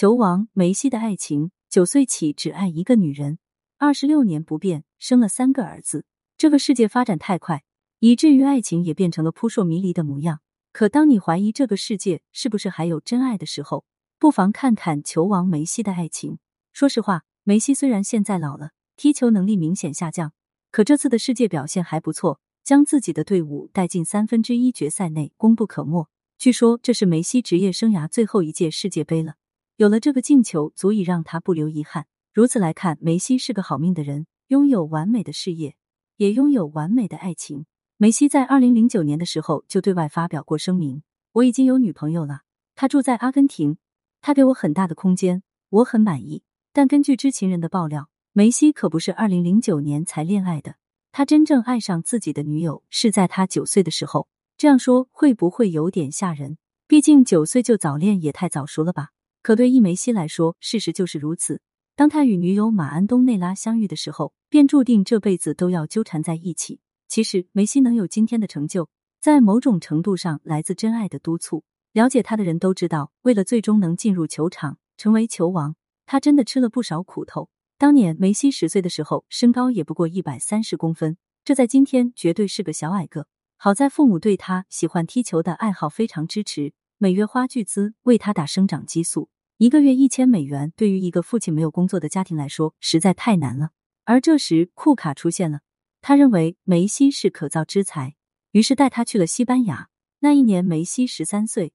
[0.00, 3.38] 球王梅西的爱情，九岁起只爱一个女人，
[3.76, 6.06] 二十六年不变，生了三个儿子。
[6.38, 7.64] 这个世界发展太快，
[7.98, 10.40] 以至于爱情也变成了扑朔迷离的模样。
[10.72, 13.84] 可当你怀疑这个世界是不是还有真爱的时候，
[14.18, 16.38] 不妨看看球王梅西的爱情。
[16.72, 20.32] 说实话，梅西虽然现在老了，踢球能力明显下降，
[20.70, 26.08] 可这次的世界表现还不错，将自己的队伍带进三分之一决赛内，功不可没。
[26.38, 29.34] 据说这是梅西职业生涯最后一届世界杯了。
[29.80, 32.04] 有了这个进球，足以让他不留遗憾。
[32.34, 35.74] 如此来看，梅西是个好命的人，拥有完美的事业。
[36.18, 37.64] 也拥有完美的爱情。
[37.96, 41.02] 梅西在二零零九年的时候就对外发表过声明
[41.32, 42.40] ：“我已经有女朋友了，
[42.74, 43.78] 她住在阿根廷，
[44.20, 46.42] 她给我很大的空间，我很满意。”
[46.74, 50.74] 但根据知情人的爆料，梅西可不是二零零九年才恋爱的，
[51.10, 54.28] 他真正爱上自己的女友是在他九岁的时候。
[54.58, 56.58] 这样说会不会有点吓人？
[56.86, 59.12] 毕竟九岁就早恋也太早熟了吧？
[59.42, 61.62] 可对伊梅西来说，事实就是如此。
[61.96, 66.80] 当他与女友马安东内拉相遇的时候，便注定这辈子都要纠缠在一起。
[67.08, 68.88] 其实梅西能有今天的成就，
[69.20, 71.64] 在某种程度上来自真爱的督促。
[71.92, 75.74] 了解他的人都知道，为了最终能进入球场成为球王，
[76.06, 77.48] 他真的吃了不少苦头。
[77.78, 83.26] 当年梅西十岁的时候，身高也不过一百三十公分，这在今天绝对是个小矮个。
[83.56, 89.30] 好在父母对他喜欢踢球的爱好非常支持，每月花巨资为他打生长激素。
[89.56, 93.70] 一个月一千美元，对于一个父亲没有工作的家庭来说，实在太难了。
[94.04, 95.60] 而这时，库卡出现了，
[96.02, 98.16] 他认为梅西是可造之才，
[98.50, 99.88] 于是带他去了西班牙。
[100.18, 101.72] 那一年，梅西十三岁，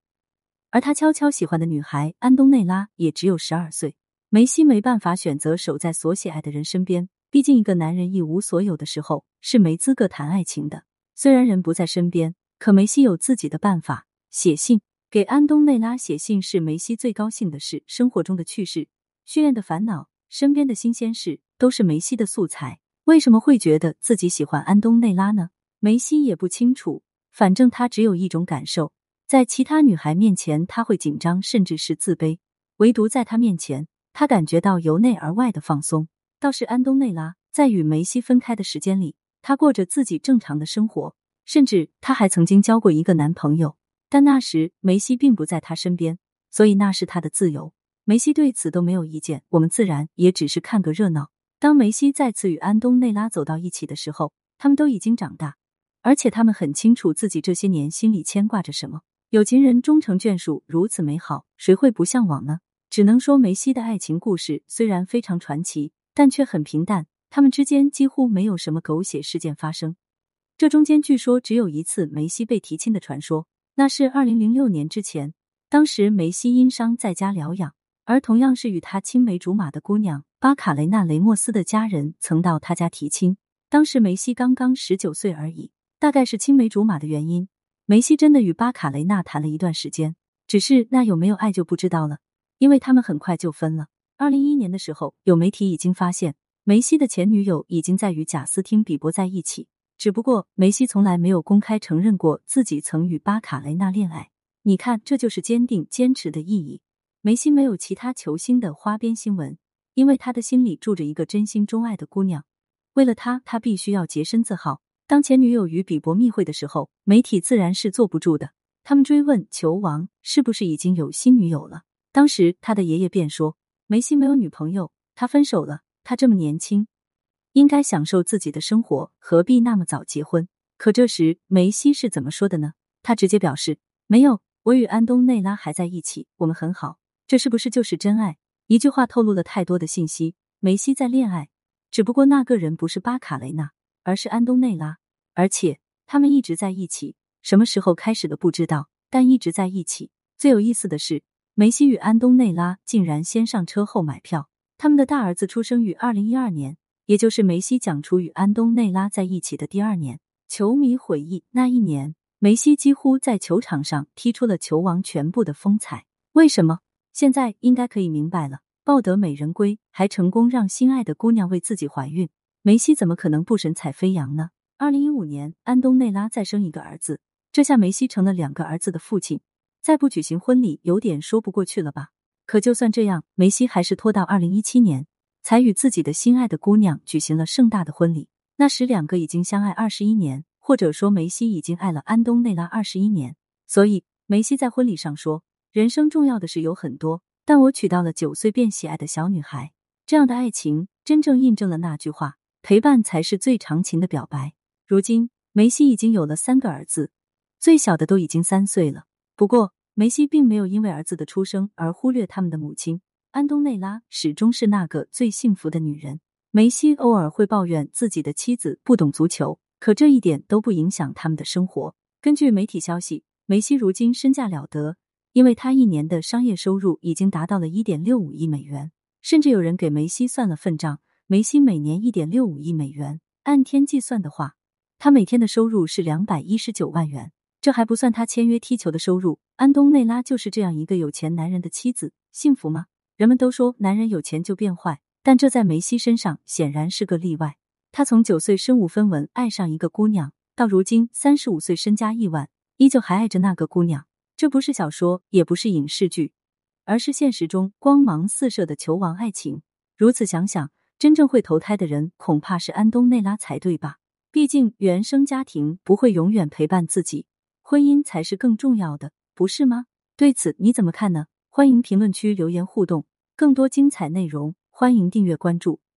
[0.70, 3.96] 而他悄悄喜欢的女孩安东内拉也只有十二岁。
[4.30, 10.84] 梅西没办法选择守在所喜爱的人身边，毕竟一个男人一无所有的时候是没资格谈爱情的。
[11.16, 14.82] 虽然人不在身边，可梅西有自己的办法，写信。
[15.16, 17.84] 给安东内拉写信是梅西最高兴的事。
[17.88, 18.90] 生活中的趣事、
[19.24, 22.82] 训练的烦恼、身边的新鲜事，都是梅西的素材。
[23.06, 25.52] 为什么会觉得自己喜欢安东内拉呢？
[25.80, 27.02] 梅西也不清楚。
[27.32, 28.92] 反正他只有一种感受：
[29.26, 32.40] 在其他女孩面前，他会紧张，甚至是自卑；
[32.76, 36.10] 唯独在他面前，他感觉到由内而外的放松。
[36.42, 43.78] 倒是安东内拉在与梅西分开的时间里，他过着自己正常的生活，甚至他还曾经交过一个男朋友。
[44.10, 47.74] 但那时梅西并不在他身边，所以那是他的自由。
[48.04, 51.32] 梅西对此都没有意见，我们自然也只是看个热闹。
[51.58, 55.56] 当梅西再次与安东内拉走到一起的时候，他们都已经长大，
[56.02, 59.02] 而且他们很清楚自己这些年心里牵挂着什么。
[59.32, 62.60] 有情人终成眷属，如此美好，谁会不向往呢？
[62.92, 67.08] 只能说梅西的爱情故事虽然非常传奇，但却很平淡。
[67.32, 69.96] 他们之间几乎没有什么狗血事件发生。
[70.58, 73.48] 这中间据说只有一次梅西被提亲的传说。
[73.78, 75.34] 那是二零零六年之前，
[75.68, 77.74] 当时梅西因伤在家疗养，
[78.06, 83.36] 而同样是与他青梅竹马的姑娘巴卡雷纳雷莫斯的家人曾到他家提亲。
[83.68, 87.50] 当时梅西刚刚十九岁而已，大概是青梅竹马的原因，
[87.86, 90.16] 梅西真的与巴卡雷纳谈了一段时间。
[90.48, 92.20] 只是那有没有爱就不知道了，
[92.60, 93.88] 因为他们很快就分了。
[94.16, 99.68] 二零一一年的时候，有媒体已经发现梅西的前女友已经在与贾斯汀比伯在一起。
[100.06, 104.30] 只不过梅西从来没有公开承认过自己曾与巴卡雷纳恋爱。
[104.62, 106.84] 你看，这就是坚定坚持的意义。
[107.22, 109.58] 梅西没有其他球星的花边新闻，
[109.96, 112.46] 因为他的心里住着一个真心钟爱的姑娘。
[112.94, 114.80] 为了她，他必须要洁身自好。
[115.08, 118.52] 当前女友与比伯密会的时候，媒体自然是坐不住的。
[118.84, 121.82] 他们追问球王是不是已经有新女友了。
[122.12, 123.58] 当时他的爷爷便说
[123.90, 125.80] ：“梅西没有女朋友，他分手了。
[126.04, 126.86] 他这么年轻。”
[127.56, 130.50] 应该享受自己的生活，何必那么早结婚？
[130.78, 132.74] 可这时梅西是怎么说的呢？
[133.02, 136.98] 他直接表示没有，我与安东内拉还在一起，我们很好。
[137.28, 138.36] 这是不是就是真爱？
[138.68, 140.36] 一句话透露了太多的信息。
[140.60, 141.48] 梅西在恋爱，
[141.90, 143.72] 只不过那个人不是巴卡雷纳，
[144.04, 144.98] 而是安东内拉，
[145.34, 147.16] 而且他们一直在一起。
[147.42, 150.12] 什么时候开始的不知道，但一直在一起。
[150.38, 151.24] 最有意思的是，
[151.54, 154.50] 梅西与安东内拉竟然先上车后买票。
[154.78, 156.76] 他们的大儿子出生于二零一二年。
[157.06, 166.06] 也就是梅西讲出与安东内拉在一起的第二年，球迷回忆那一年，梅西几乎在球场上踢出了球王全部的风采。
[166.32, 166.80] 为什么？
[167.14, 168.62] 现在应该可以明白了。
[168.84, 172.30] 抱得美人归，还成功让心爱的姑娘为自己怀孕，
[172.64, 174.50] 梅西怎么可能不神采飞扬呢？
[174.78, 177.20] 二零一五年，安东内拉再生一个儿子，
[177.52, 179.42] 这下梅西成了两个儿子的父亲，
[179.82, 182.10] 再不举行婚礼，有点说不过去了吧？
[182.48, 185.06] 可就算这样，梅西还是拖到二零一七年。
[185.46, 188.30] 才与自己的心爱的姑娘举行了盛大的婚礼。
[188.56, 193.36] 那时两个已经相爱二十一年，或者说梅西已经爱了安东内拉二十一年。
[193.68, 199.72] 所以梅西在婚礼上说：“人生重要的事有很多，但我娶到了九岁便喜爱的小女孩。
[200.08, 204.56] 这样的爱情，真正印证了那句话：陪伴才是最长情的表白。
[204.88, 207.12] 如今，梅西已经有了三个儿子，
[207.60, 209.04] 最小的都已经三岁了。
[209.36, 213.02] 不过，梅西并没有因为儿子的出生而忽略他们的母亲
[213.36, 216.22] 安东内拉，始终是那个最幸福的女人。
[216.52, 221.94] 梅西偶尔会抱怨自己的妻子不懂足球，可这一点都不影响他们的生活。
[222.22, 224.96] 根据媒体消息，梅西如今身价了得，
[225.34, 228.94] 因为他一年的商业收入已经达到了一点六五亿美元。
[229.22, 234.54] 甚至有人给梅西算了份账，梅西每年一点六五亿美元，按天计算的话，
[234.98, 237.34] 他每天的收入是两百一十九万元。
[237.60, 239.40] 这还不算他签约踢球的收入。
[239.58, 242.86] 安东内拉就是这样一个有钱男人的妻子，幸福吗？
[243.16, 245.02] 人们都说男人有钱就变坏。
[245.24, 247.58] 但这在梅西身上显然是个例外。
[247.92, 252.48] 他从九岁身无分文爱上一个姑娘，到如今三十五岁身家亿万，
[252.78, 254.06] 依旧还爱着那个姑娘。
[254.38, 256.34] 这不是小说，也不是影视剧，
[256.84, 259.64] 而是现实中光芒四射的球王爱情。
[259.98, 260.70] 如此想想，
[261.00, 263.98] 真正会投胎的人恐怕是安东内拉才对吧？
[264.32, 267.26] 毕竟原生家庭不会永远陪伴自己，
[267.64, 269.86] 婚姻才是更重要的，不是吗？
[270.16, 271.26] 对此你怎么看呢？
[271.58, 273.06] 欢迎评论区留言互动，
[273.38, 274.56] 更多精彩内容。
[274.72, 275.80] 欢迎订阅关注。